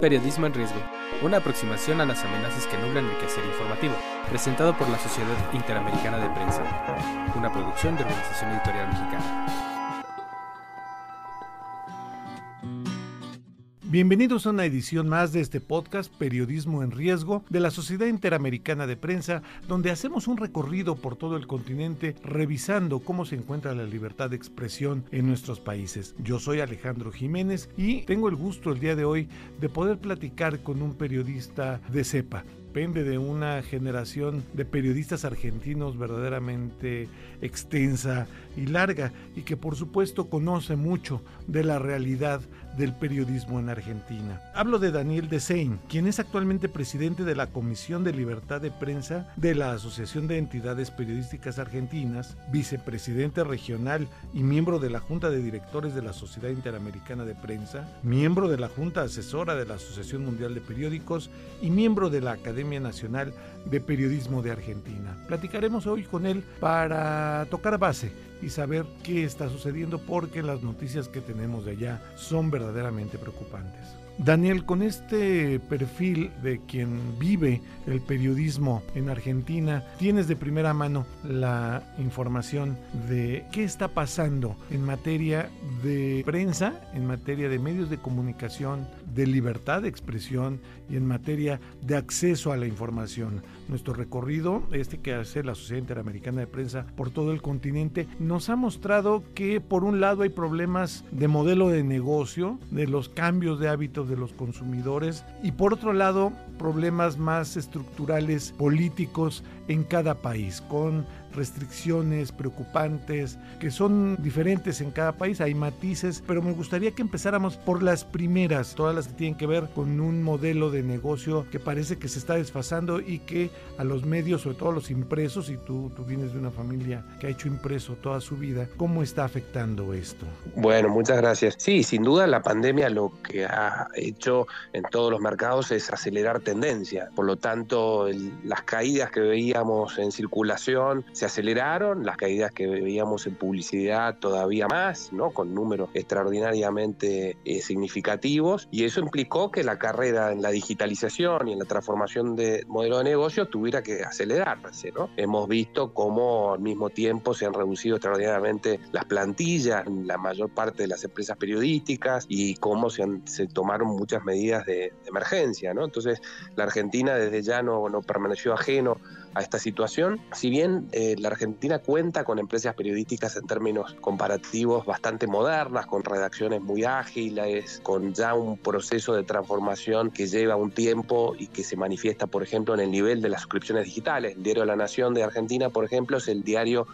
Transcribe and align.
Periodismo 0.00 0.46
en 0.46 0.54
riesgo. 0.54 0.78
Una 1.22 1.38
aproximación 1.38 2.00
a 2.00 2.06
las 2.06 2.24
amenazas 2.24 2.66
que 2.68 2.78
nublan 2.78 3.06
el 3.06 3.18
quehacer 3.18 3.44
informativo. 3.44 3.94
Presentado 4.28 4.76
por 4.76 4.88
la 4.88 4.98
Sociedad 4.98 5.36
Interamericana 5.52 6.18
de 6.18 6.30
Prensa. 6.30 6.62
Una 7.34 7.52
producción 7.52 7.96
de 7.96 8.04
Organización 8.04 8.52
Editorial 8.52 8.88
Mexicana. 8.88 9.77
Bienvenidos 13.90 14.46
a 14.46 14.50
una 14.50 14.66
edición 14.66 15.08
más 15.08 15.32
de 15.32 15.40
este 15.40 15.62
podcast 15.62 16.12
Periodismo 16.12 16.82
en 16.82 16.90
Riesgo 16.90 17.42
de 17.48 17.58
la 17.58 17.70
Sociedad 17.70 18.06
Interamericana 18.06 18.86
de 18.86 18.98
Prensa, 18.98 19.40
donde 19.66 19.90
hacemos 19.90 20.28
un 20.28 20.36
recorrido 20.36 20.96
por 20.96 21.16
todo 21.16 21.38
el 21.38 21.46
continente 21.46 22.14
revisando 22.22 23.00
cómo 23.00 23.24
se 23.24 23.36
encuentra 23.36 23.74
la 23.74 23.84
libertad 23.84 24.28
de 24.28 24.36
expresión 24.36 25.06
en 25.10 25.26
nuestros 25.26 25.58
países. 25.58 26.14
Yo 26.18 26.38
soy 26.38 26.60
Alejandro 26.60 27.10
Jiménez 27.12 27.70
y 27.78 28.02
tengo 28.02 28.28
el 28.28 28.36
gusto 28.36 28.72
el 28.72 28.78
día 28.78 28.94
de 28.94 29.06
hoy 29.06 29.26
de 29.58 29.70
poder 29.70 29.96
platicar 29.96 30.62
con 30.62 30.82
un 30.82 30.92
periodista 30.94 31.80
de 31.90 32.04
cepa 32.04 32.44
depende 32.68 33.02
de 33.02 33.16
una 33.16 33.62
generación 33.62 34.44
de 34.52 34.66
periodistas 34.66 35.24
argentinos 35.24 35.96
verdaderamente 35.96 37.08
extensa 37.40 38.26
y 38.58 38.66
larga 38.66 39.10
y 39.34 39.42
que 39.42 39.56
por 39.56 39.74
supuesto 39.74 40.28
conoce 40.28 40.76
mucho 40.76 41.22
de 41.46 41.64
la 41.64 41.78
realidad 41.78 42.42
del 42.76 42.92
periodismo 42.92 43.58
en 43.58 43.70
Argentina. 43.70 44.40
Hablo 44.54 44.78
de 44.78 44.92
Daniel 44.92 45.28
Desein, 45.28 45.80
quien 45.88 46.06
es 46.06 46.20
actualmente 46.20 46.68
presidente 46.68 47.24
de 47.24 47.34
la 47.34 47.48
Comisión 47.48 48.04
de 48.04 48.12
Libertad 48.12 48.60
de 48.60 48.70
Prensa 48.70 49.32
de 49.36 49.54
la 49.54 49.72
Asociación 49.72 50.28
de 50.28 50.38
Entidades 50.38 50.90
Periodísticas 50.90 51.58
Argentinas, 51.58 52.36
vicepresidente 52.52 53.42
regional 53.44 54.06
y 54.34 54.42
miembro 54.42 54.78
de 54.78 54.90
la 54.90 55.00
Junta 55.00 55.30
de 55.30 55.42
Directores 55.42 55.94
de 55.94 56.02
la 56.02 56.12
Sociedad 56.12 56.50
Interamericana 56.50 57.24
de 57.24 57.34
Prensa, 57.34 57.88
miembro 58.02 58.48
de 58.48 58.58
la 58.58 58.68
Junta 58.68 59.02
Asesora 59.02 59.56
de 59.56 59.64
la 59.64 59.74
Asociación 59.74 60.24
Mundial 60.24 60.54
de 60.54 60.60
Periódicos 60.60 61.30
y 61.62 61.70
miembro 61.70 62.10
de 62.10 62.20
la 62.20 62.32
Academia 62.32 62.57
Nacional 62.80 63.32
de 63.64 63.80
Periodismo 63.80 64.42
de 64.42 64.50
Argentina. 64.50 65.16
Platicaremos 65.28 65.86
hoy 65.86 66.02
con 66.02 66.26
él 66.26 66.42
para 66.60 67.46
tocar 67.50 67.78
base 67.78 68.10
y 68.42 68.50
saber 68.50 68.86
qué 69.02 69.24
está 69.24 69.48
sucediendo 69.48 69.98
porque 69.98 70.42
las 70.42 70.62
noticias 70.62 71.08
que 71.08 71.20
tenemos 71.20 71.64
de 71.64 71.72
allá 71.72 72.02
son 72.16 72.50
verdaderamente 72.50 73.18
preocupantes. 73.18 73.98
Daniel, 74.18 74.64
con 74.64 74.82
este 74.82 75.60
perfil 75.60 76.32
de 76.42 76.60
quien 76.66 77.16
vive 77.20 77.60
el 77.86 78.00
periodismo 78.00 78.82
en 78.96 79.10
Argentina, 79.10 79.84
tienes 79.96 80.26
de 80.26 80.34
primera 80.34 80.74
mano 80.74 81.06
la 81.22 81.84
información 81.98 82.76
de 83.08 83.44
qué 83.52 83.62
está 83.62 83.86
pasando 83.86 84.56
en 84.70 84.82
materia 84.84 85.50
de 85.84 86.24
prensa, 86.26 86.80
en 86.94 87.06
materia 87.06 87.48
de 87.48 87.60
medios 87.60 87.90
de 87.90 87.98
comunicación, 87.98 88.88
de 89.14 89.24
libertad 89.28 89.82
de 89.82 89.88
expresión 89.88 90.60
y 90.90 90.96
en 90.96 91.06
materia 91.06 91.60
de 91.82 91.96
acceso 91.96 92.50
a 92.50 92.56
la 92.56 92.66
información. 92.66 93.42
Nuestro 93.68 93.94
recorrido, 93.94 94.64
este 94.72 94.98
que 94.98 95.14
hace 95.14 95.44
la 95.44 95.54
Sociedad 95.54 95.80
Interamericana 95.80 96.40
de 96.40 96.46
Prensa 96.48 96.86
por 96.96 97.10
todo 97.10 97.30
el 97.30 97.40
continente, 97.40 98.08
nos 98.28 98.50
ha 98.50 98.56
mostrado 98.56 99.24
que 99.34 99.58
por 99.58 99.84
un 99.84 100.02
lado 100.02 100.22
hay 100.22 100.28
problemas 100.28 101.02
de 101.10 101.28
modelo 101.28 101.70
de 101.70 101.82
negocio, 101.82 102.58
de 102.70 102.86
los 102.86 103.08
cambios 103.08 103.58
de 103.58 103.70
hábitos 103.70 104.06
de 104.10 104.18
los 104.18 104.34
consumidores 104.34 105.24
y 105.42 105.52
por 105.52 105.72
otro 105.72 105.94
lado 105.94 106.30
problemas 106.58 107.16
más 107.16 107.56
estructurales 107.56 108.52
políticos 108.58 109.42
en 109.68 109.82
cada 109.82 110.16
país, 110.16 110.60
con 110.60 111.06
restricciones 111.34 112.32
preocupantes 112.32 113.38
que 113.60 113.70
son 113.70 114.16
diferentes 114.22 114.80
en 114.80 114.90
cada 114.90 115.12
país, 115.12 115.40
hay 115.40 115.54
matices, 115.54 116.22
pero 116.26 116.42
me 116.42 116.52
gustaría 116.52 116.92
que 116.92 117.02
empezáramos 117.02 117.56
por 117.56 117.82
las 117.82 118.04
primeras, 118.04 118.74
todas 118.74 118.94
las 118.94 119.08
que 119.08 119.14
tienen 119.14 119.38
que 119.38 119.46
ver 119.46 119.68
con 119.74 120.00
un 120.00 120.22
modelo 120.22 120.70
de 120.70 120.82
negocio 120.82 121.46
que 121.50 121.60
parece 121.60 121.98
que 121.98 122.08
se 122.08 122.18
está 122.18 122.34
desfasando 122.34 123.00
y 123.00 123.20
que 123.20 123.50
a 123.78 123.84
los 123.84 124.04
medios, 124.04 124.42
sobre 124.42 124.56
todo 124.56 124.70
a 124.70 124.74
los 124.74 124.90
impresos, 124.90 125.50
y 125.50 125.56
tú, 125.56 125.92
tú 125.94 126.04
vienes 126.04 126.32
de 126.32 126.38
una 126.38 126.50
familia 126.50 127.04
que 127.20 127.28
ha 127.28 127.30
hecho 127.30 127.48
impreso 127.48 127.94
toda 127.94 128.17
su 128.20 128.36
vida, 128.36 128.68
¿cómo 128.76 129.02
está 129.02 129.24
afectando 129.24 129.94
esto? 129.94 130.26
Bueno, 130.54 130.88
muchas 130.88 131.18
gracias. 131.18 131.56
Sí, 131.58 131.82
sin 131.82 132.02
duda 132.02 132.26
la 132.26 132.42
pandemia 132.42 132.88
lo 132.90 133.12
que 133.22 133.44
ha 133.44 133.88
hecho 133.94 134.46
en 134.72 134.82
todos 134.84 135.10
los 135.10 135.20
mercados 135.20 135.70
es 135.70 135.90
acelerar 135.92 136.40
tendencia. 136.40 137.10
Por 137.14 137.26
lo 137.26 137.36
tanto, 137.36 138.08
las 138.44 138.62
caídas 138.62 139.10
que 139.10 139.20
veíamos 139.20 139.98
en 139.98 140.12
circulación 140.12 141.04
se 141.12 141.26
aceleraron, 141.26 142.04
las 142.04 142.16
caídas 142.16 142.52
que 142.52 142.66
veíamos 142.66 143.26
en 143.26 143.34
publicidad 143.36 144.18
todavía 144.18 144.66
más, 144.68 145.12
¿no? 145.12 145.30
con 145.30 145.54
números 145.54 145.90
extraordinariamente 145.94 147.36
eh, 147.44 147.60
significativos, 147.60 148.68
y 148.70 148.84
eso 148.84 149.00
implicó 149.00 149.50
que 149.50 149.64
la 149.64 149.78
carrera 149.78 150.32
en 150.32 150.42
la 150.42 150.50
digitalización 150.50 151.48
y 151.48 151.52
en 151.52 151.58
la 151.58 151.64
transformación 151.64 152.36
de 152.36 152.64
modelo 152.66 152.98
de 152.98 153.04
negocio 153.04 153.46
tuviera 153.46 153.82
que 153.82 154.02
acelerarse. 154.02 154.92
¿no? 154.92 155.10
Hemos 155.16 155.48
visto 155.48 155.92
cómo 155.94 156.54
al 156.54 156.60
mismo 156.60 156.90
tiempo 156.90 157.34
se 157.34 157.46
han 157.46 157.54
reducido 157.54 157.98
extraordinariamente 158.08 158.80
las 158.92 159.04
plantillas 159.04 159.84
la 159.86 160.16
mayor 160.16 160.48
parte 160.50 160.82
de 160.82 160.88
las 160.88 161.04
empresas 161.04 161.36
periodísticas 161.36 162.24
y 162.28 162.54
cómo 162.56 162.90
se, 162.90 163.04
se 163.24 163.46
tomaron 163.46 163.88
muchas 163.88 164.24
medidas 164.24 164.64
de, 164.66 164.92
emergencia. 165.06 165.72
¿no? 165.72 165.84
Entonces, 165.84 166.20
la 166.54 166.64
Argentina 166.64 167.14
desde 167.14 167.42
ya 167.42 167.62
no, 167.62 167.88
no 167.88 168.02
permaneció 168.02 168.52
ajeno 168.52 168.98
a 169.34 169.40
esta 169.40 169.58
situación. 169.58 170.20
Si 170.32 170.50
bien 170.50 170.88
eh, 170.92 171.16
la 171.18 171.28
Argentina 171.28 171.78
cuenta 171.78 172.24
con 172.24 172.38
empresas 172.38 172.74
periodísticas 172.74 173.36
en 173.36 173.46
términos 173.46 173.94
comparativos 174.00 174.84
bastante 174.84 175.26
modernas, 175.26 175.86
con 175.86 176.04
redacciones 176.04 176.60
muy 176.60 176.84
ágiles, 176.84 177.80
con 177.82 178.14
ya 178.14 178.34
un 178.34 178.58
proceso 178.58 179.14
de 179.14 179.22
transformación 179.24 180.10
que 180.10 180.26
lleva 180.26 180.56
un 180.56 180.70
tiempo 180.70 181.34
y 181.38 181.46
que 181.48 181.64
se 181.64 181.76
manifiesta, 181.76 182.26
por 182.26 182.42
ejemplo, 182.42 182.74
en 182.74 182.80
el 182.80 182.90
nivel 182.90 183.22
de 183.22 183.30
las 183.30 183.42
suscripciones 183.42 183.84
digitales. 183.84 184.36
El 184.36 184.42
diario 184.42 184.64
La 184.64 184.76
Nación 184.76 185.14
de 185.14 185.22
Argentina, 185.22 185.70
por 185.70 185.84
ejemplo, 185.84 186.18
es 186.18 186.28
el 186.28 186.42
diario 186.42 186.86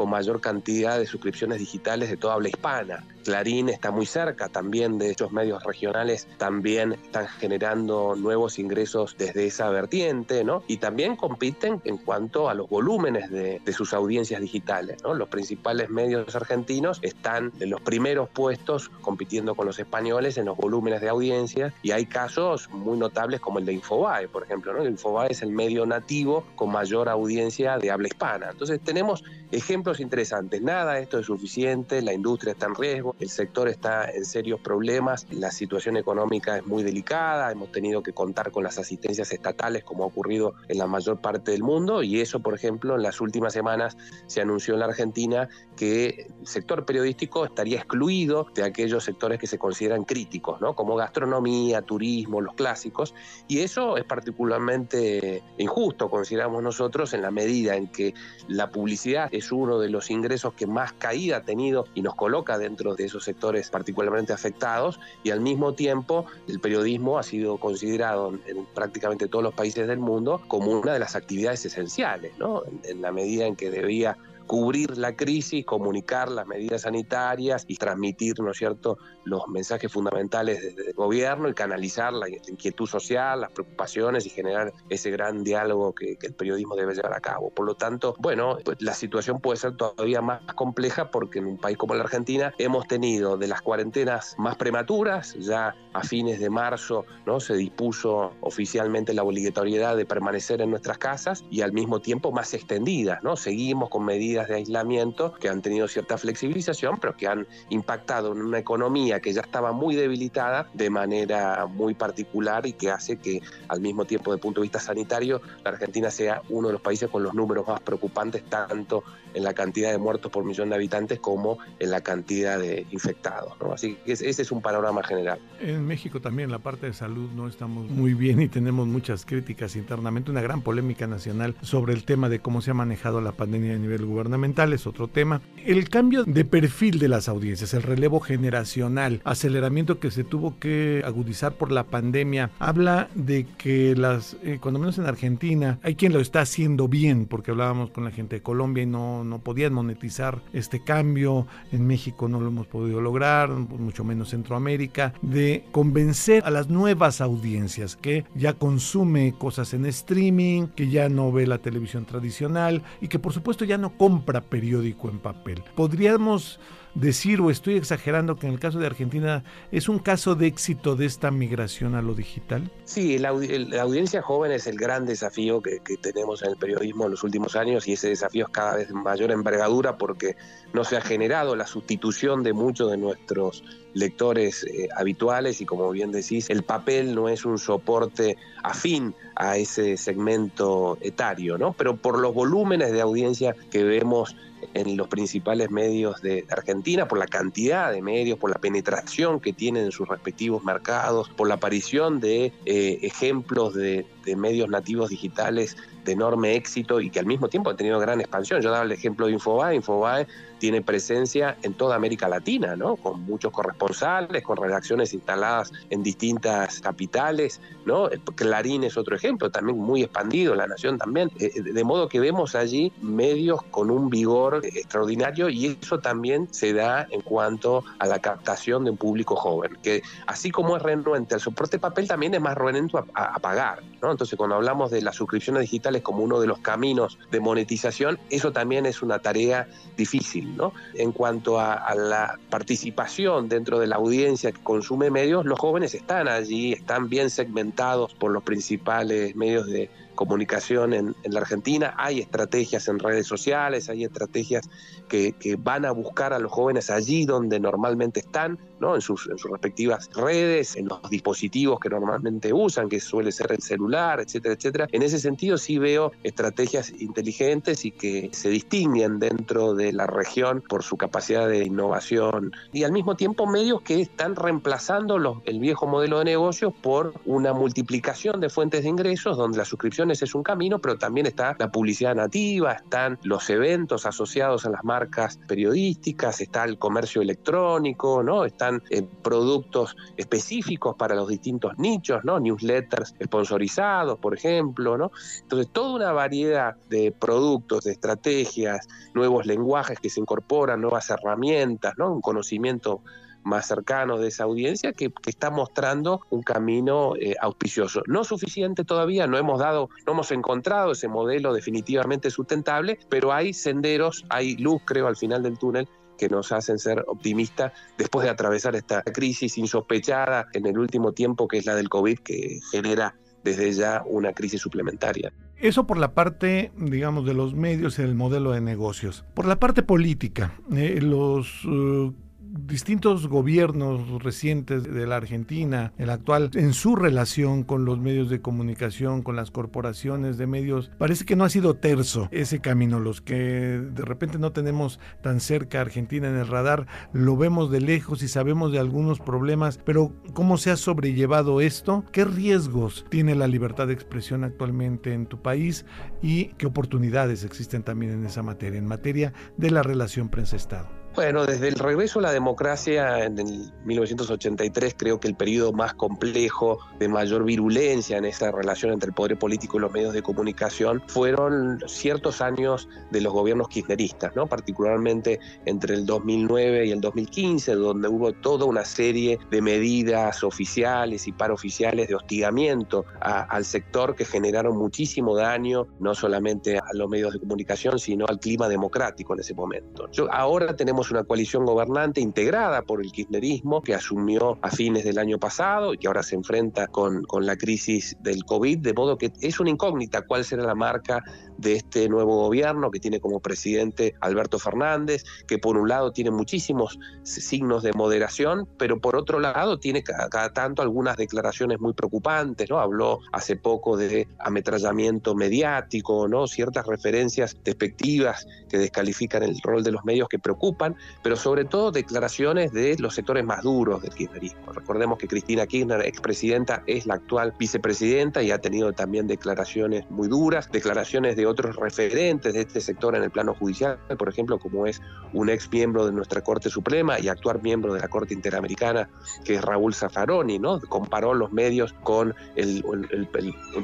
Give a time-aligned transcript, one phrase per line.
[0.00, 3.04] con mayor cantidad de suscripciones digitales de toda habla hispana.
[3.22, 9.46] Clarín está muy cerca también de estos medios regionales, también están generando nuevos ingresos desde
[9.46, 10.62] esa vertiente, ¿no?
[10.66, 14.96] Y también compiten en cuanto a los volúmenes de, sus audiencias digitales.
[15.02, 20.56] Los principales medios argentinos están en los primeros puestos compitiendo con los españoles en los
[20.56, 24.84] volúmenes de audiencia y hay casos muy notables como el de Infobae, por ejemplo, ¿no?
[24.84, 28.48] Infobae es el medio nativo con mayor audiencia de habla hispana.
[28.50, 29.22] Entonces tenemos
[29.52, 30.62] ejemplos interesantes.
[30.62, 35.26] Nada, esto es suficiente, la industria está en riesgo el sector está en serios problemas,
[35.30, 40.04] la situación económica es muy delicada, hemos tenido que contar con las asistencias estatales como
[40.04, 43.52] ha ocurrido en la mayor parte del mundo y eso, por ejemplo, en las últimas
[43.52, 49.38] semanas se anunció en la Argentina que el sector periodístico estaría excluido de aquellos sectores
[49.38, 50.74] que se consideran críticos, ¿no?
[50.74, 53.14] como gastronomía, turismo, los clásicos,
[53.48, 58.14] y eso es particularmente injusto, consideramos nosotros, en la medida en que
[58.48, 62.58] la publicidad es uno de los ingresos que más caída ha tenido y nos coloca
[62.58, 67.56] dentro de de esos sectores particularmente afectados y al mismo tiempo el periodismo ha sido
[67.56, 72.62] considerado en, prácticamente todos los países del mundo como una de las actividades esenciales, ¿no?
[72.84, 74.18] en, la medida en que debía
[74.50, 80.74] cubrir la crisis, comunicar las medidas sanitarias y transmitir, ¿no es cierto?, los mensajes fundamentales
[80.74, 86.18] del gobierno y canalizar la inquietud social, las preocupaciones y generar ese gran diálogo que,
[86.20, 87.50] el periodismo debe llevar a cabo.
[87.50, 91.56] Por lo tanto, bueno, pues la situación puede ser todavía más compleja porque en un
[91.56, 96.50] país como la Argentina hemos tenido de las cuarentenas más prematuras, ya a fines de
[96.50, 97.38] marzo ¿no?
[97.38, 102.52] se dispuso oficialmente la obligatoriedad de permanecer en nuestras casas y al mismo tiempo más
[102.52, 103.36] extendidas, ¿no?
[103.36, 108.42] Seguimos con medidas de aislamiento que han tenido cierta flexibilización, pero que han impactado en
[108.42, 113.40] una economía que ya estaba muy debilitada de manera muy particular y que hace que
[113.68, 116.82] al mismo tiempo, desde el punto de vista sanitario, la Argentina sea uno de los
[116.82, 119.04] países con los números más preocupantes, tanto
[119.34, 123.52] en la cantidad de muertos por millón de habitantes como en la cantidad de infectados.
[123.72, 125.38] Así que ese es un panorama general.
[125.60, 129.76] En México también la parte de salud no estamos muy bien y tenemos muchas críticas
[129.76, 133.74] internamente, una gran polémica nacional sobre el tema de cómo se ha manejado la pandemia
[133.74, 134.29] a nivel gubernamental,
[134.72, 135.40] es otro tema.
[135.64, 141.02] El cambio de perfil de las audiencias, el relevo generacional, aceleramiento que se tuvo que
[141.04, 146.12] agudizar por la pandemia, habla de que las, eh, cuando menos en Argentina, hay quien
[146.12, 149.74] lo está haciendo bien, porque hablábamos con la gente de Colombia y no, no podían
[149.74, 156.42] monetizar este cambio, en México no lo hemos podido lograr, mucho menos Centroamérica, de convencer
[156.44, 161.58] a las nuevas audiencias que ya consume cosas en streaming, que ya no ve la
[161.58, 164.09] televisión tradicional y que por supuesto ya no compra
[164.42, 165.62] periódico en papel.
[165.74, 166.58] Podríamos
[166.94, 170.96] decir o estoy exagerando que en el caso de Argentina es un caso de éxito
[170.96, 172.70] de esta migración a lo digital?
[172.84, 177.24] Sí, la, audiencia joven es el gran desafío que, tenemos en el periodismo en los
[177.24, 180.36] últimos años y ese desafío es cada vez mayor envergadura porque
[180.72, 185.90] no se ha generado la sustitución de muchos de nuestros lectores eh, habituales y como
[185.90, 191.72] bien decís, el papel no es un soporte afín a ese segmento etario, ¿no?
[191.72, 194.36] Pero por los volúmenes de audiencia que vemos
[194.74, 199.52] en los principales medios de Argentina, por la cantidad de medios, por la penetración que
[199.52, 205.10] tienen en sus respectivos mercados, por la aparición de eh, ejemplos de, de medios nativos
[205.10, 208.60] digitales de enorme éxito y que al mismo tiempo han tenido gran expansión.
[208.60, 209.76] Yo daba el ejemplo de Infobae.
[209.76, 210.26] Infobae
[210.60, 212.96] tiene presencia en toda América Latina, ¿no?
[212.96, 218.08] Con muchos corresponsales, con redacciones instaladas en distintas capitales, ¿no?
[218.36, 221.30] Clarín es otro ejemplo, también muy expandido, La Nación también.
[221.40, 226.46] Eh, eh, de modo que vemos allí medios con un vigor extraordinario y eso también
[226.52, 230.82] se da en cuanto a la captación de un público joven, que así como es
[230.82, 234.10] renuente al soporte papel, también es más renuente a, a pagar, ¿no?
[234.10, 238.52] Entonces, cuando hablamos de las suscripciones digitales como uno de los caminos de monetización, eso
[238.52, 240.72] también es una tarea difícil, ¿no?
[240.94, 246.28] En cuanto a, la participación dentro de la audiencia que consume medios, los jóvenes están
[246.28, 252.88] allí, están bien segmentados por los principales medios de comunicación en, la Argentina, hay estrategias
[252.88, 254.68] en redes sociales, hay estrategias
[255.08, 258.94] que, van a buscar a los jóvenes allí donde normalmente están, ¿no?
[258.94, 264.20] en, sus, respectivas redes, en los dispositivos que normalmente usan, que suele ser el celular,
[264.20, 264.88] etcétera, etcétera.
[264.92, 270.62] En ese sentido sí veo estrategias inteligentes y que se distinguen dentro de la región
[270.68, 275.86] por su capacidad de innovación y al mismo tiempo medios que están reemplazando el viejo
[275.86, 280.42] modelo de negocio por una multiplicación de fuentes de ingresos donde la suscripción es un
[280.42, 286.40] camino, pero también está la publicidad nativa, están los eventos asociados a las marcas periodísticas,
[286.40, 288.44] está el comercio electrónico, ¿no?
[288.44, 292.38] Están eh, productos específicos para los distintos nichos, ¿no?
[292.40, 295.10] Newsletters sponsorizados, por ejemplo, ¿no?
[295.42, 301.94] Entonces, toda una variedad de productos, de estrategias, nuevos lenguajes que se incorporan, nuevas herramientas,
[301.96, 302.12] ¿no?
[302.12, 303.02] Un conocimiento
[303.44, 308.02] más cercano de esa audiencia que, está mostrando un camino eh, auspicioso.
[308.06, 313.52] No suficiente todavía, no hemos dado, no hemos encontrado ese modelo definitivamente sustentable, pero hay
[313.52, 318.30] senderos, hay luz, creo, al final del túnel que nos hacen ser optimistas después de
[318.30, 323.14] atravesar esta crisis insospechada en el último tiempo, que es la del COVID, que genera
[323.42, 325.32] desde ya una crisis suplementaria.
[325.56, 329.24] Eso por la parte, digamos, de los medios y el modelo de negocios.
[329.34, 331.64] Por la parte política, eh, los...
[331.64, 332.14] Uh,
[332.50, 338.40] distintos gobiernos recientes de la Argentina, el actual, en su relación con los medios de
[338.40, 343.00] comunicación, con las corporaciones de medios, parece que no ha sido terzo ese camino.
[343.00, 347.70] Los que de repente no tenemos tan cerca a Argentina en el radar, lo vemos
[347.70, 352.04] de lejos y sabemos de algunos problemas, pero ¿cómo se ha sobrellevado esto?
[352.12, 355.86] ¿Qué riesgos tiene la libertad de expresión actualmente en tu país
[356.22, 360.99] y qué oportunidades existen también en esa materia, en materia de la relación prensa-Estado?
[361.22, 365.92] Bueno, desde el regreso a la democracia en el 1983 creo que el periodo más
[365.92, 370.22] complejo, de mayor virulencia en esa relación entre el poder político y los medios de
[370.22, 374.46] comunicación fueron ciertos años de los gobiernos kirchneristas, ¿no?
[374.46, 381.28] particularmente entre el 2009 y el 2015, donde hubo toda una serie de medidas oficiales
[381.28, 387.34] y paraoficiales de hostigamiento al sector que generaron muchísimo daño, no solamente a los medios
[387.34, 390.10] de comunicación, sino al clima democrático en ese momento.
[390.12, 395.18] Yo, ahora tenemos una coalición gobernante integrada por el kirchnerismo que asumió a fines del
[395.18, 399.18] año pasado y que ahora se enfrenta con, con la crisis del COVID, de modo
[399.18, 401.22] que es una incógnita cuál será la marca
[401.60, 406.30] de este nuevo gobierno que tiene como presidente Alberto Fernández, que por un lado tiene
[406.30, 412.70] muchísimos signos de moderación, pero por otro lado tiene cada, tanto algunas declaraciones muy preocupantes,
[412.70, 412.78] ¿no?
[412.78, 416.46] Habló hace poco de ametrallamiento mediático, ¿no?
[416.46, 420.89] Ciertas referencias despectivas que descalifican el rol de los medios que preocupan,
[421.22, 424.72] pero sobre todo declaraciones de los sectores más duros del kirchnerismo.
[424.72, 430.28] Recordemos que Cristina Kirchner, expresidenta, es la actual vicepresidenta y ha tenido también declaraciones muy
[430.28, 434.86] duras, declaraciones de otros referentes de este sector en el plano judicial, por ejemplo, como
[434.86, 435.00] es
[435.32, 439.08] un ex miembro de nuestra Corte Suprema y actual miembro de la Corte Interamericana,
[439.44, 440.80] que es Raúl Zaffaroni, ¿no?
[440.80, 442.84] Comparó los medios con el,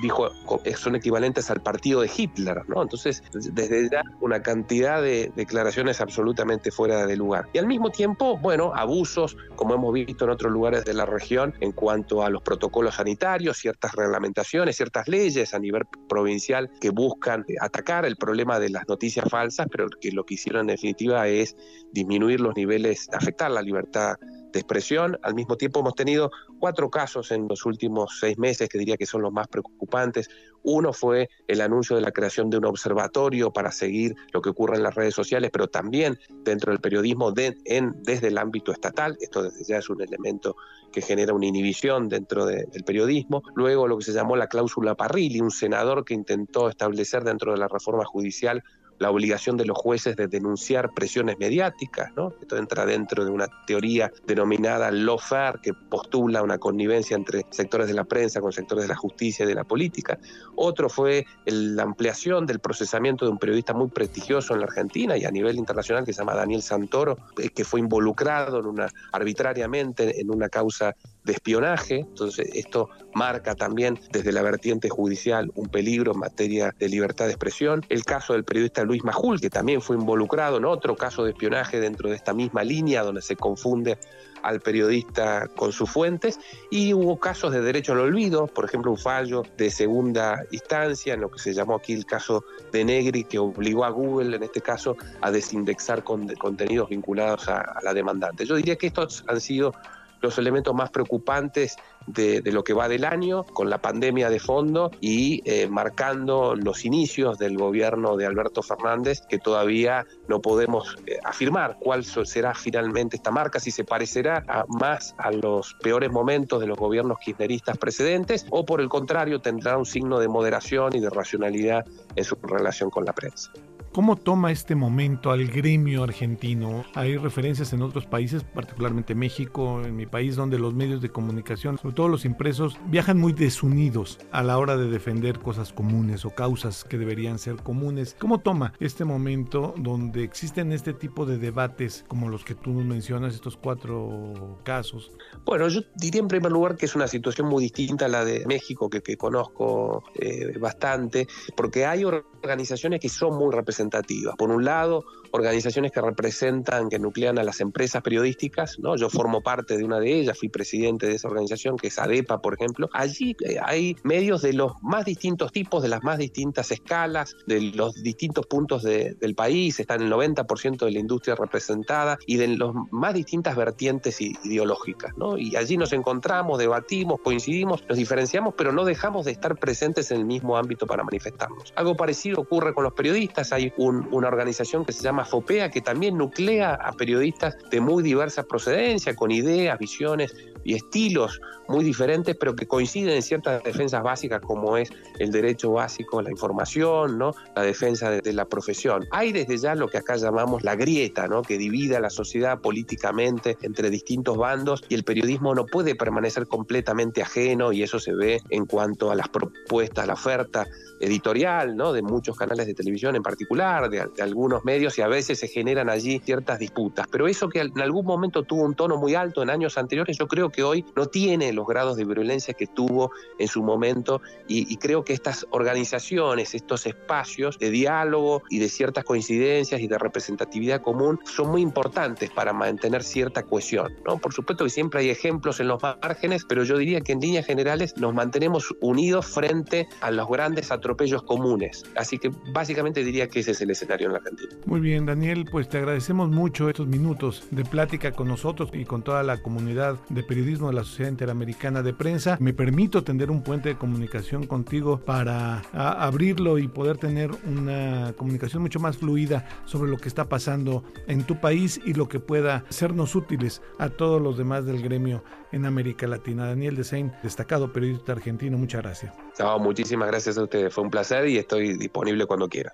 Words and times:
dijo, 0.01 0.31
son 0.77 0.97
equivalentes 0.97 1.51
al 1.51 1.61
partido 1.61 2.01
de 2.01 2.11
Hitler, 2.15 2.63
¿no? 2.69 2.83
Entonces, 2.83 3.23
desde 3.33 3.89
ya 3.91 4.03
una 4.21 4.43
cantidad 4.43 5.03
de 5.03 5.33
declaraciones 5.37 6.01
absolutamente 6.01 6.71
fuera 6.71 6.96
de 7.05 7.17
lugar. 7.17 7.49
Y 7.53 7.59
al 7.59 7.67
mismo 7.67 7.91
tiempo, 7.91 8.39
bueno, 8.39 8.73
abusos, 8.75 9.37
como 9.57 9.75
hemos 9.75 9.93
visto 9.93 10.25
en 10.25 10.31
otros 10.31 10.53
lugares 10.53 10.85
de 10.85 10.95
la 10.95 11.05
región, 11.05 11.53
en 11.61 11.73
cuanto 11.73 12.23
a 12.23 12.31
los 12.31 12.43
protocolos 12.43 12.95
sanitarios, 12.95 13.57
ciertas 13.59 13.93
reglamentaciones, 13.95 14.77
ciertas 14.77 15.09
leyes 15.09 15.53
a 15.53 15.59
nivel 15.59 15.83
provincial 16.09 16.71
que 16.81 16.91
buscan 16.91 17.45
atacar 17.61 18.05
el 18.05 18.17
problema 18.17 18.61
de 18.61 18.71
las 18.71 18.89
noticias 18.89 19.29
falsas, 19.29 19.67
pero 19.71 19.89
que 20.01 20.13
lo 20.13 20.25
que 20.25 20.35
hicieron 20.35 20.63
en 20.63 20.67
definitiva 20.69 21.27
es 21.27 21.57
disminuir 21.93 22.41
los 22.41 22.57
niveles, 22.57 23.09
afectar 23.13 23.51
la 23.51 23.63
libertad 23.63 24.15
de 24.53 24.61
expresión. 24.61 25.19
Al 25.23 25.35
mismo 25.35 25.57
tiempo 25.57 25.81
hemos 25.81 25.95
tenido 25.95 26.31
cuatro 26.59 26.91
casos 26.91 27.31
en 27.33 27.47
los 27.49 27.65
últimos 27.67 28.19
seis 28.21 28.39
meses 28.39 28.69
que 28.69 28.79
diría 28.79 28.97
que 28.97 29.07
son 29.07 29.23
los 29.23 29.33
más 29.33 29.49
preocupantes. 29.49 30.29
Uno 30.63 30.93
fue 30.93 31.29
el 31.47 31.61
anuncio 31.61 31.97
de 31.97 32.03
la 32.03 32.11
creación 32.11 32.51
de 32.51 32.59
un 32.59 32.65
observatorio 32.65 33.53
para 33.53 33.71
seguir 33.71 34.15
lo 34.33 34.41
que 34.41 34.51
ocurre 34.51 34.77
en 34.77 34.83
las 34.83 34.95
redes 34.95 35.15
sociales, 35.15 35.51
pero 35.53 35.69
también 35.69 36.19
dentro 36.45 36.73
del 36.73 36.81
periodismo 36.81 37.33
en, 37.37 38.03
desde 38.03 38.29
el 38.29 38.39
ámbito 38.39 38.73
estatal. 38.73 39.17
Esto 39.21 39.43
desde 39.43 39.65
ya 39.65 39.79
es 39.79 39.89
un 39.91 40.03
elemento 40.03 40.57
que 40.93 41.03
genera 41.03 41.35
una 41.35 41.47
inhibición 41.47 42.09
dentro 42.09 42.47
del 42.47 42.85
periodismo. 42.85 43.43
Luego 43.55 43.87
lo 43.87 43.99
que 43.99 44.05
se 44.05 44.13
llamó 44.13 44.37
la 44.37 44.49
cláusula 44.49 44.95
Parrilli, 44.95 45.41
un 45.41 45.51
senador 45.51 46.05
que 46.05 46.15
intentó 46.15 46.69
establecer 46.69 47.23
dentro 47.23 47.53
de 47.53 47.59
la 47.59 47.69
reforma 47.69 48.05
judicial 48.05 48.65
la 48.99 49.11
obligación 49.11 49.57
de 49.57 49.65
los 49.65 49.77
jueces 49.77 50.17
de 50.17 50.29
denunciar 50.29 50.93
presiones 50.95 51.39
mediáticas, 51.39 52.11
¿no? 52.17 52.33
Esto 52.41 52.57
entra 52.57 52.87
dentro 52.87 53.25
de 53.25 53.31
una 53.31 53.47
teoría 53.67 54.11
denominada 54.27 54.91
lawfare 54.91 55.61
que 55.63 55.73
postula 55.75 56.43
una 56.43 56.59
connivencia 56.59 57.17
entre 57.17 57.45
sectores 57.51 57.89
de 57.89 57.95
la 57.95 58.05
prensa 58.05 58.41
con 58.41 58.53
sectores 58.53 58.85
de 58.85 58.89
la 58.89 58.97
justicia 58.97 59.45
y 59.45 59.49
de 59.49 59.55
la 59.55 59.65
política. 59.65 60.19
Otro 60.55 60.89
fue 60.89 61.27
la 61.45 61.83
ampliación 61.83 62.47
del 62.47 62.61
procesamiento 62.61 63.25
de 63.25 63.31
un 63.33 63.39
periodista 63.39 63.75
muy 63.75 63.89
prestigioso 63.89 64.55
en 64.55 64.61
la 64.61 64.67
Argentina 64.67 65.17
y 65.17 65.25
a 65.25 65.31
nivel 65.31 65.57
internacional 65.57 66.05
que 66.05 66.13
se 66.13 66.21
llama 66.21 66.35
Daniel 66.35 66.63
Santoro, 66.63 67.19
eh, 67.39 67.51
que 67.51 67.65
fue 67.65 67.81
involucrado 67.81 68.63
arbitrariamente 69.13 70.21
en 70.21 70.31
una 70.31 70.49
causa 70.49 70.95
de 71.25 71.33
espionaje, 71.33 71.99
entonces 71.99 72.49
esto 72.55 72.89
marca 73.13 73.55
también 73.57 73.99
desde 74.13 74.31
la 74.33 74.43
vertiente 74.43 74.89
judicial 74.89 75.51
un 75.57 75.69
peligro 75.69 76.13
en 76.13 76.21
materia 76.21 76.75
de 76.79 76.89
libertad 76.89 77.27
de 77.27 77.33
expresión. 77.33 77.85
El 77.89 78.05
caso 78.05 78.33
del 78.33 78.45
periodista 78.45 78.85
Luis 78.87 79.05
Majul, 79.05 79.41
que 79.41 79.51
también 79.51 79.83
fue 79.83 79.97
involucrado 79.97 80.57
en 80.57 80.65
otro 80.65 80.97
caso 80.97 81.25
de 81.25 81.31
espionaje 81.31 81.81
dentro 81.81 82.09
de 82.09 82.17
esta 82.17 82.33
misma 82.33 82.65
línea 82.65 83.03
donde 83.03 83.23
se 83.23 83.37
confunde 83.37 83.99
al 84.43 84.61
periodista 84.61 85.49
con 85.49 85.73
sus 85.73 85.91
fuentes 85.91 86.39
y 86.71 86.95
hubo 86.95 87.19
casos 87.19 87.53
de 87.53 87.61
derecho 87.61 87.93
al 87.93 88.01
olvido, 88.01 88.47
por 88.47 88.65
ejemplo 88.65 88.93
un 88.93 88.99
fallo 88.99 89.43
de 89.57 89.71
segunda 89.71 90.45
instancia 90.53 91.15
en 91.15 91.21
lo 91.21 91.31
que 91.31 91.39
se 91.39 91.53
llamó 91.53 91.75
aquí 91.75 91.93
el 91.93 92.07
caso 92.07 92.45
de 92.73 92.85
Negri 92.85 93.25
que 93.25 93.39
obligó 93.39 93.85
a 93.85 93.91
Google 93.91 94.37
en 94.37 94.43
este 94.43 94.61
caso 94.61 94.97
a 95.21 95.31
desindexar 95.31 96.05
contenidos 96.05 96.89
vinculados 96.89 97.49
a 97.49 97.81
la 97.83 97.93
demandante. 97.93 98.47
Yo 98.47 98.55
diría 98.55 98.77
que 98.77 98.87
estos 98.87 99.25
han 99.27 99.41
sido 99.41 99.73
los 100.21 100.39
elementos 100.39 100.75
más 100.75 100.91
preocupantes 100.91 101.77
de, 102.07 102.43
lo 102.53 102.65
que 102.65 102.73
va 102.73 102.89
del 102.89 103.05
año, 103.05 103.45
con 103.45 103.71
la 103.71 103.79
pandemia 103.79 104.31
de 104.31 104.41
fondo 104.41 104.91
y 105.01 105.43
eh, 105.45 105.69
marcando 105.69 106.55
los 106.55 106.85
inicios 106.85 107.39
del 107.39 107.57
gobierno 107.57 108.17
de 108.17 108.27
Alberto 108.27 108.63
Fernández, 108.63 109.23
que 109.29 109.39
todavía 109.39 110.07
no 110.29 110.41
podemos 110.41 110.97
eh, 111.07 111.19
afirmar 111.25 111.77
cuál 111.81 112.05
será 112.05 112.55
finalmente 112.55 113.17
esta 113.17 113.31
marca, 113.31 113.61
si 113.61 113.71
se 113.71 113.85
parecerá 113.85 114.45
más 114.69 115.15
a 115.19 115.31
los 115.31 115.75
peores 115.83 116.11
momentos 116.11 116.61
de 116.61 116.67
los 116.67 116.79
gobiernos 116.79 117.19
kirchneristas 117.19 117.79
precedentes 117.79 118.47
o 118.51 118.65
por 118.65 118.81
el 118.81 118.89
contrario 118.89 119.41
tendrá 119.41 119.77
un 119.77 119.87
signo 119.87 120.19
de 120.19 120.29
moderación 120.29 120.95
y 120.95 121.01
de 121.01 121.11
racionalidad 121.11 121.85
en 122.15 122.25
su 122.25 122.37
relación 122.43 122.91
con 122.91 123.05
la 123.05 123.13
prensa. 123.13 123.51
¿Cómo 123.97 124.17
toma 124.17 124.53
este 124.53 124.75
momento 124.75 125.31
al 125.31 125.47
gremio 125.47 126.05
argentino? 126.05 126.85
Hay 126.93 127.17
referencias 127.17 127.73
en 127.73 127.81
otros 127.81 128.05
países, 128.05 128.45
particularmente 128.45 129.15
México, 129.15 129.81
en 129.83 129.97
mi 129.97 130.05
país, 130.05 130.37
donde 130.37 130.59
los 130.59 130.75
medios 130.75 131.01
de 131.01 131.09
comunicación, 131.09 131.79
sobre 131.79 131.95
todo 131.95 132.09
los 132.09 132.27
impresos, 132.27 132.79
viajan 132.89 133.17
muy 133.17 133.33
desunidos 133.33 134.19
a 134.33 134.43
la 134.43 134.59
hora 134.59 134.77
de 134.77 134.91
defender 134.91 135.39
cosas 135.39 135.73
comunes 135.73 136.27
o 136.27 136.31
causas 136.35 136.85
que 136.85 136.99
deberían 136.99 137.39
ser 137.39 137.57
comunes. 137.57 138.15
¿Cómo 138.19 138.41
toma 138.41 138.75
este 138.81 139.07
momento 139.07 139.73
donde 139.79 140.25
existen 140.25 140.73
este 140.73 140.93
tipo 140.93 141.25
de 141.25 141.39
debates 141.39 142.05
como 142.07 142.29
los 142.29 142.45
que 142.45 142.55
tú 142.55 142.73
mencionas, 142.73 143.33
estos 143.33 143.57
cuatro 143.57 144.59
casos? 144.63 145.11
Bueno, 145.47 145.69
yo 145.69 145.81
diría 145.95 146.21
en 146.21 146.29
primer 146.29 146.53
lugar 146.53 146.77
que 146.77 146.85
es 146.85 146.95
una 146.95 147.09
situación 147.09 147.49
muy 147.49 147.63
distinta 147.63 148.05
a 148.05 148.09
la 148.09 148.27
de 148.27 148.45
México, 148.45 148.91
que, 148.91 149.17
conozco 149.17 150.05
eh, 150.17 150.59
bastante, 150.59 151.27
porque 151.57 151.87
hay 151.87 152.05
organizaciones 152.05 152.36
que 153.01 153.09
son 153.09 153.37
muy 153.37 153.55
representativas 153.55 154.37
por 154.37 154.51
un 154.51 154.65
lado, 154.65 155.05
organizaciones 155.31 155.93
que 155.93 156.01
representan, 156.01 156.89
que 156.89 156.99
nuclean 156.99 157.39
a 157.39 157.45
las 157.45 157.61
empresas 157.61 158.03
periodísticas, 158.03 158.79
¿no? 158.79 158.97
Yo 158.97 159.11
formo 159.11 159.41
parte 159.41 159.77
de 159.77 159.85
una 159.85 159.99
de 160.01 160.13
ellas, 160.13 160.39
fui 160.39 160.49
presidente 160.49 161.07
de 161.07 161.15
esa 161.15 161.29
organización, 161.29 161.77
que 161.77 161.89
es 161.89 161.99
ADEPA, 161.99 162.41
por 162.41 162.55
ejemplo. 162.55 162.89
Allí 162.93 163.37
eh, 163.45 163.57
hay 163.63 163.97
medios 164.03 164.43
de 164.43 164.53
los 164.53 164.73
más 164.83 165.05
distintos 165.05 165.53
tipos, 165.53 165.83
de 165.83 165.89
las 165.89 166.03
más 166.03 166.19
distintas 166.19 166.71
escalas, 166.71 167.37
de 167.47 167.61
los 167.61 167.95
distintos 168.03 168.47
puntos 168.47 168.83
del 168.83 169.35
país, 169.35 169.79
están 169.81 170.03
el 170.03 170.13
90% 170.13 170.85
de 170.85 170.91
la 170.91 170.99
industria 170.99 171.35
representada 171.35 172.19
y 172.27 172.37
de 172.37 172.49
las 172.49 172.71
más 172.91 173.15
distintas 173.15 173.57
vertientes 173.57 174.21
ideológicas, 174.21 175.17
¿no? 175.17 175.39
Y 175.39 175.57
allí 175.57 175.77
nos 175.77 175.93
encontramos, 175.93 176.59
debatimos, 176.59 177.21
coincidimos, 177.21 177.85
nos 177.89 177.99
diferenciamos, 177.99 178.55
pero 178.57 178.73
no 178.73 178.85
dejamos 178.85 179.27
de 179.27 179.33
estar 179.33 179.57
presentes 179.57 180.11
en 180.11 180.19
el 180.19 180.25
mismo 180.25 180.57
ámbito 180.57 180.87
para 180.87 181.05
manifestarnos. 181.05 181.73
Algo 181.77 181.97
parecido 181.97 182.36
ocurre 182.41 182.75
con 182.75 182.85
los 182.85 182.93
periodistas, 182.93 183.53
hay 183.53 183.73
una 183.77 184.29
organización 184.29 184.85
que 184.85 184.93
se 184.93 185.03
llama 185.03 185.25
FOPEA 185.25 185.71
que 185.71 185.81
también 185.81 186.17
nuclea 186.17 186.75
a 186.75 186.93
periodistas 186.93 187.57
de 187.71 187.81
muy 187.81 188.03
diversa 188.03 188.45
procedencia, 188.45 189.15
con 189.15 189.31
ideas, 189.31 189.79
visiones 189.79 190.35
y 190.65 190.75
estilos 190.75 191.41
muy 191.69 191.85
diferentes, 191.85 192.37
pero 192.39 192.55
que 192.55 192.67
coinciden 192.67 193.15
en 193.15 193.23
ciertas 193.23 193.63
defensas 193.63 194.03
básicas 194.03 194.41
como 194.41 194.77
es 194.77 194.91
el 195.19 195.31
derecho 195.31 195.73
básico 195.73 196.19
a 196.19 196.23
la 196.23 196.31
información, 196.31 197.19
¿no? 197.19 197.35
la 197.55 197.63
defensa 197.63 198.11
de, 198.11 198.33
la 198.33 198.45
profesión. 198.45 199.07
Hay 199.11 199.33
desde 199.33 199.57
ya 199.59 199.75
lo 199.75 199.89
que 199.89 199.99
acá 199.99 200.17
llamamos 200.17 200.63
la 200.63 200.77
grieta, 200.77 201.29
¿no? 201.29 201.43
que 201.43 201.59
divide 201.59 201.97
a 201.97 202.01
la 202.01 202.11
sociedad 202.11 202.61
políticamente 202.61 203.57
entre 203.63 203.91
distintos 203.91 204.37
bandos 204.37 204.85
y 204.89 204.95
el 204.95 205.05
periodismo 205.05 205.55
no 205.55 205.67
puede 205.67 205.95
permanecer 205.95 206.47
completamente 206.47 207.23
ajeno 207.23 207.73
y 207.73 207.83
eso 207.83 207.99
se 207.99 208.13
ve 208.13 208.41
en 208.51 208.67
cuanto 208.67 209.11
a 209.11 209.15
las 209.15 209.29
propuestas, 209.29 210.07
la 210.07 210.15
oferta 210.15 210.67
editorial 211.01 211.77
¿no? 211.77 211.93
de 211.93 212.03
muchos 212.03 212.37
canales 212.37 212.67
de 212.67 212.75
televisión 212.75 213.17
en 213.17 213.23
particular, 213.23 213.89
de, 213.91 214.07
algunos 214.21 214.65
medios 214.65 214.99
y 214.99 215.03
a 215.03 215.09
veces 215.09 215.39
se 215.39 215.49
generan 215.49 215.89
allí 215.89 216.21
ciertas 216.25 216.59
disputas. 216.59 217.07
Pero 217.11 217.29
eso 217.29 217.49
que 217.49 217.61
en 217.61 217.81
algún 217.81 218.07
momento 218.07 218.43
tuvo 218.43 218.63
un 218.63 218.75
tono 218.75 218.97
muy 218.97 219.15
alto 219.15 219.43
en 219.43 219.51
años 219.51 219.79
anteriores, 219.79 220.17
yo 220.19 220.27
creo 220.27 220.51
que 220.51 220.63
hoy 220.63 220.85
no 220.97 221.07
tiene 221.07 221.53
los 221.53 221.67
grados 221.67 221.97
de 221.97 222.05
virulencia 222.05 222.55
que 222.55 222.67
tuvo 222.67 223.11
en 223.39 223.49
su 223.49 223.63
momento 223.63 224.21
y, 224.49 224.77
creo 224.77 225.05
que 225.05 225.15
estas 225.15 225.47
organizaciones, 225.51 226.55
estos 226.55 226.87
espacios 226.87 227.59
de 227.59 227.71
diálogo 227.71 228.43
y 228.51 228.59
de 228.59 228.69
ciertas 228.69 229.05
coincidencias 229.05 229.81
y 229.81 229.89
de 229.89 229.99
representatividad 229.99 230.83
común 230.83 231.19
son 231.25 231.51
muy 231.51 231.63
importantes 231.63 232.31
para 232.31 232.53
mantener 232.53 233.03
cierta 233.03 233.43
cohesión. 233.43 233.95
¿no? 234.05 234.19
Por 234.19 234.35
supuesto 234.35 234.65
que 234.65 234.71
siempre 234.71 235.01
hay 235.01 235.11
ejemplos 235.11 235.61
en 235.61 235.69
los 235.69 235.83
márgenes, 235.83 236.45
pero 236.45 236.63
yo 236.65 236.77
diría 236.77 237.01
que 237.01 237.13
en 237.13 237.21
líneas 237.21 237.47
generales 237.47 237.97
nos 237.97 238.15
mantenemos 238.15 238.75
unidos 238.81 239.27
frente 239.27 239.89
a 240.01 240.11
los 240.11 240.29
grandes 240.29 240.71
atropellos 240.87 241.25
comunes. 241.25 241.85
Así 241.97 242.19
que 242.19 242.31
básicamente 242.53 243.03
diría 243.03 243.29
que 243.29 243.41
ese 243.41 243.51
es 243.51 243.61
el 243.61 243.71
escenario 243.71 244.07
en 244.07 244.13
la 244.13 244.19
Argentina. 244.19 244.55
Muy 244.67 244.81
bien, 244.81 245.05
Daniel, 245.05 245.45
pues 245.51 245.69
te 245.69 245.79
agradecemos 245.79 246.31
mucho 246.31 246.69
estos 246.69 246.87
minutos 246.87 247.43
de 247.51 247.65
plática 247.65 248.13
con 248.13 248.29
nosotros 248.29 248.71
y 248.73 248.85
con 248.85 249.03
toda 249.03 249.25
la 249.25 249.43
comunidad 249.43 249.97
de 250.09 250.23
periodismo 250.23 250.69
de 250.69 250.75
la 250.75 250.85
Sociedad 250.85 251.11
Interamericana 251.11 251.83
de 251.83 251.93
Prensa. 251.93 252.37
Me 252.41 252.53
permito 252.53 253.03
tender 253.03 253.33
un 253.33 253.43
puente 253.43 253.71
de 253.71 253.77
comunicación 253.77 254.47
contigo 254.47 255.01
para 255.05 255.63
abrirlo 255.73 256.59
y 256.59 256.69
poder 256.69 256.99
tener 256.99 257.31
una 257.47 258.13
comunicación 258.17 258.63
mucho 258.63 258.79
más 258.79 258.99
fluida 258.99 259.49
sobre 259.65 259.91
lo 259.91 259.97
que 259.97 260.09
está 260.09 260.29
pasando 260.29 260.85
en 261.09 261.25
tu 261.25 261.41
país 261.41 261.81
y 261.85 261.95
lo 261.95 262.09
que 262.09 262.21
pueda 262.21 262.65
sernos 262.69 263.17
útiles 263.17 263.61
a 263.79 263.89
todos 263.89 264.23
los 264.23 264.39
demás 264.39 264.65
del 264.67 264.83
gremio 264.83 265.25
en 265.53 265.65
América 265.65 266.07
Latina. 266.07 266.47
Daniel 266.47 266.77
Desain, 266.77 267.13
destacado 267.23 267.73
periodista 267.73 268.13
argentino, 268.13 268.59
muchas 268.59 268.83
gracias. 268.83 269.15
muchísimas 269.61 270.09
gracias 270.09 270.39
a 270.39 270.43
ustedes, 270.43 270.73
fue 270.77 270.85
un 270.85 270.91
placer 270.91 271.27
y 271.27 271.39
estoy 271.39 271.75
disponible 271.79 272.27
cuando 272.27 272.51
quiera. 272.51 272.71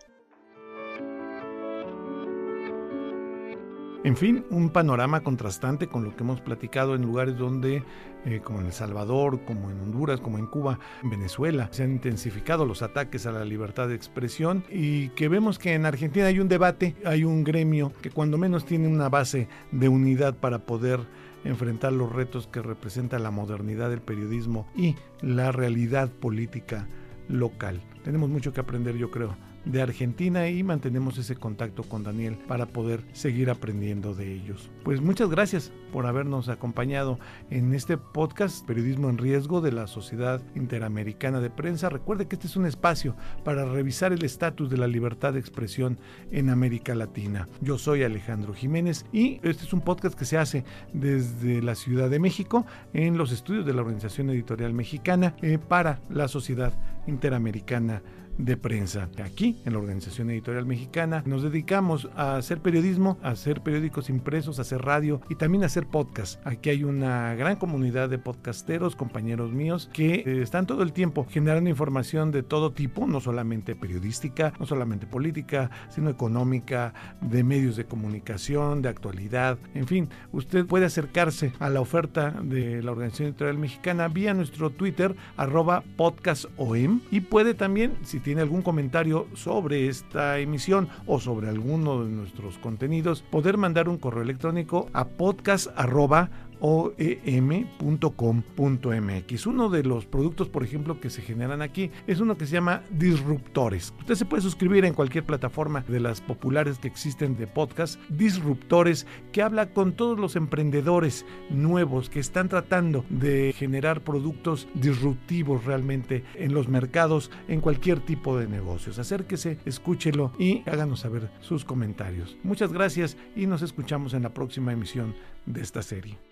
En 4.03 4.17
fin, 4.17 4.45
un 4.51 4.71
panorama 4.71 5.21
contrastante 5.21 5.87
con 5.87 6.03
lo 6.03 6.17
que 6.17 6.25
hemos 6.25 6.41
platicado 6.41 6.97
en 6.97 7.03
lugares 7.03 7.39
donde, 7.39 7.85
eh, 8.25 8.41
como 8.43 8.59
en 8.59 8.67
El 8.67 8.73
Salvador, 8.73 9.45
como 9.45 9.71
en 9.71 9.81
Honduras, 9.81 10.21
como 10.21 10.39
en 10.39 10.49
Cuba, 10.49 10.81
en 11.05 11.11
Venezuela, 11.11 11.69
se 11.71 11.85
han 11.85 11.93
intensificado 11.93 12.67
los 12.67 12.83
ataques 12.83 13.25
a 13.27 13.31
la 13.31 13.45
libertad 13.45 13.87
de 13.87 13.95
expresión 13.95 14.65
y 14.69 15.11
que 15.11 15.29
vemos 15.29 15.61
que 15.61 15.75
en 15.75 15.87
Argentina 15.87 16.27
hay 16.27 16.41
un 16.41 16.49
debate, 16.49 16.97
hay 17.05 17.23
un 17.23 17.45
gremio 17.45 17.93
que 18.03 18.11
cuando 18.11 18.37
menos 18.37 18.65
tiene 18.65 18.89
una 18.89 19.11
base 19.11 19.47
de 19.71 19.89
unidad 19.89 20.35
para 20.35 20.67
poder 20.67 20.99
enfrentar 21.45 21.93
los 21.93 22.11
retos 22.11 22.49
que 22.49 22.63
representa 22.63 23.21
la 23.21 23.31
modernidad 23.31 23.91
del 23.91 24.01
periodismo 24.01 24.67
y 24.75 24.97
la 25.21 25.53
realidad 25.53 26.11
política 26.11 26.89
local. 27.29 27.81
Tenemos 28.05 28.31
mucho 28.31 28.53
que 28.53 28.61
aprender, 28.61 28.97
yo 28.97 29.11
creo 29.11 29.37
de 29.65 29.83
Argentina 29.83 30.49
y 30.49 30.63
mantenemos 30.63 31.19
ese 31.19 31.37
contacto 31.37 31.83
con 31.85 32.03
Daniel 32.03 32.39
para 32.49 32.67
poder 32.67 33.05
seguir 33.13 33.51
aprendiendo 33.51 34.15
de 34.15 34.33
ellos. 34.33 34.71
Pues 34.83 35.01
muchas 35.01 35.31
gracias 35.31 35.73
por 35.93 36.07
habernos 36.07 36.49
acompañado 36.49 37.19
en 37.51 37.75
este 37.75 37.97
podcast 37.97 38.67
Periodismo 38.67 39.09
en 39.11 39.19
Riesgo 39.19 39.61
de 39.61 39.73
la 39.73 39.87
Sociedad 39.87 40.43
Interamericana 40.55 41.41
de 41.41 41.51
Prensa. 41.51 41.91
Recuerde 41.91 42.27
que 42.27 42.37
este 42.37 42.47
es 42.47 42.57
un 42.57 42.67
espacio 42.67 43.15
para 43.45 43.65
revisar 43.65 44.13
el 44.13 44.25
estatus 44.25 44.71
de 44.71 44.79
la 44.79 44.87
libertad 44.87 45.35
de 45.35 45.41
expresión 45.41 45.99
en 46.31 46.51
América 46.51 46.95
Latina. 46.95 47.49
Yo 47.61 47.79
soy 47.79 48.03
Alejandro 48.03 48.55
Jiménez 48.55 49.05
y 49.13 49.35
este 49.43 49.65
es 49.65 49.73
un 49.73 49.83
podcast 49.83 50.19
que 50.19 50.25
se 50.25 50.39
hace 50.39 50.65
desde 50.93 51.63
la 51.63 51.75
Ciudad 51.75 52.11
de 52.11 52.19
México 52.19 52.67
en 52.95 53.17
los 53.17 53.33
estudios 53.33 53.67
de 53.67 53.75
la 53.75 53.83
Organización 53.83 54.31
Editorial 54.31 54.73
Mexicana 54.73 55.37
eh, 55.43 55.59
para 55.59 56.01
la 56.09 56.27
Sociedad 56.29 56.73
Interamericana 57.07 58.03
de 58.39 58.57
prensa. 58.57 59.09
Aquí, 59.23 59.61
en 59.65 59.73
la 59.73 59.79
Organización 59.79 60.31
Editorial 60.31 60.67
Mexicana, 60.67 61.23
nos 61.27 61.43
dedicamos 61.43 62.09
a 62.17 62.37
hacer 62.37 62.61
periodismo, 62.61 63.19
a 63.23 63.31
hacer 63.31 63.63
periódicos 63.63 64.11
impresos, 64.11 64.59
a 64.59 64.63
hacer 64.63 64.83
radio 64.83 65.21
y 65.29 65.35
también 65.35 65.63
a 65.63 65.67
hacer 65.67 65.87
podcast. 65.87 66.45
Aquí 66.47 66.71
hay 66.71 66.85
una 66.85 67.35
gran 67.35 67.57
comunidad 67.57 68.09
de 68.09 68.19
podcasteros, 68.19 68.97
compañeros 68.97 69.53
míos, 69.53 69.91
que 69.93 70.15
eh, 70.15 70.43
están 70.43 70.67
todo 70.67 70.83
el 70.83 70.93
tiempo 70.93 71.27
generando 71.29 71.71
información 71.71 72.31
de 72.31 72.43
todo 72.43 72.73
tipo, 72.73 73.07
no 73.07 73.21
solamente 73.21 73.77
periodística, 73.77 74.53
no 74.59 74.67
solamente 74.67 75.07
política, 75.07 75.71
sino 75.89 76.11
económica, 76.11 76.95
de 77.21 77.45
medios 77.45 77.77
de 77.77 77.85
comunicación, 77.85 78.83
de 78.83 78.89
actualidad. 78.89 79.59
En 79.75 79.87
fin, 79.87 80.09
usted 80.33 80.67
puede 80.67 80.87
acercarse 80.87 81.53
a 81.59 81.71
la 81.71 81.81
oferta 81.81 82.31
de 82.43 82.83
la 82.83 82.93
Organización 82.93 83.29
Editorial 83.29 83.59
Mexicana 83.59 84.09
vía 84.09 84.35
nuestro 84.35 84.71
Twitter, 84.71 85.15
arroba 85.37 85.83
podcastom, 85.97 87.01
y 87.11 87.21
puede 87.21 87.55
también, 87.55 87.97
si 88.03 88.21
tiene 88.23 88.41
algún 88.43 88.63
comentario 88.63 89.27
sobre 89.35 89.89
esta 89.89 90.39
emisión 90.39 90.89
o 91.07 91.21
sobre 91.21 91.49
alguno 91.49 92.05
de 92.05 92.11
nuestros 92.11 92.59
contenidos, 92.59 93.23
poder 93.23 93.59
mandar 93.59 93.89
un 93.89 93.99
correo 93.99 94.23
electrónico 94.23 94.89
a 94.93 95.07
podcast 95.07 95.69
oem.com.mx. 96.63 98.07
Uno 99.47 99.69
de 99.69 99.83
los 99.83 100.07
productos, 100.07 100.49
por 100.49 100.63
ejemplo, 100.63 101.01
que 101.01 101.11
se 101.11 101.21
generan 101.21 101.61
aquí 101.61 101.91
es 102.07 102.21
uno 102.21 102.39
que 102.39 102.47
se 102.47 102.53
llama 102.55 102.83
Disruptores. 102.91 103.93
Usted 103.99 104.15
se 104.15 104.25
puede 104.25 104.43
suscribir 104.43 104.85
en 104.85 104.95
cualquier 104.95 105.27
plataforma 105.27 105.85
de 105.89 105.99
las 105.99 106.21
populares 106.21 106.79
que 106.79 106.87
existen 106.89 107.37
de 107.37 107.49
podcast. 107.49 108.01
Disruptores, 108.09 109.07
que 109.33 109.43
habla 109.43 109.71
con 109.71 109.93
todos 109.93 110.19
los 110.19 110.37
emprendedores 110.37 111.27
nuevos 111.51 112.09
que 112.09 112.21
están 112.21 112.49
tratando 112.49 113.05
de 113.11 113.53
generar 113.57 114.03
productos 114.03 114.69
disruptivos 114.75 115.65
realmente 115.65 116.23
en 116.37 116.55
los 116.55 116.69
mercados, 116.69 117.33
en 117.49 117.61
cualquier 117.61 117.99
tipo 118.01 118.39
de 118.39 118.47
negocios. 118.47 119.01
Acérquese, 119.01 119.59
escúchelo 119.65 120.33
y 120.39 120.63
háganos 120.67 121.01
saber 121.01 121.29
sus 121.41 121.65
comentarios. 121.65 122.37
Muchas 122.45 122.73
gracias 122.73 123.17
y 123.35 123.47
nos 123.47 123.63
escuchamos 123.63 124.15
en 124.15 124.23
la 124.23 124.33
próxima 124.33 124.73
emisión 124.73 125.17
de 125.47 125.61
esta 125.61 125.83
serie. 125.83 126.32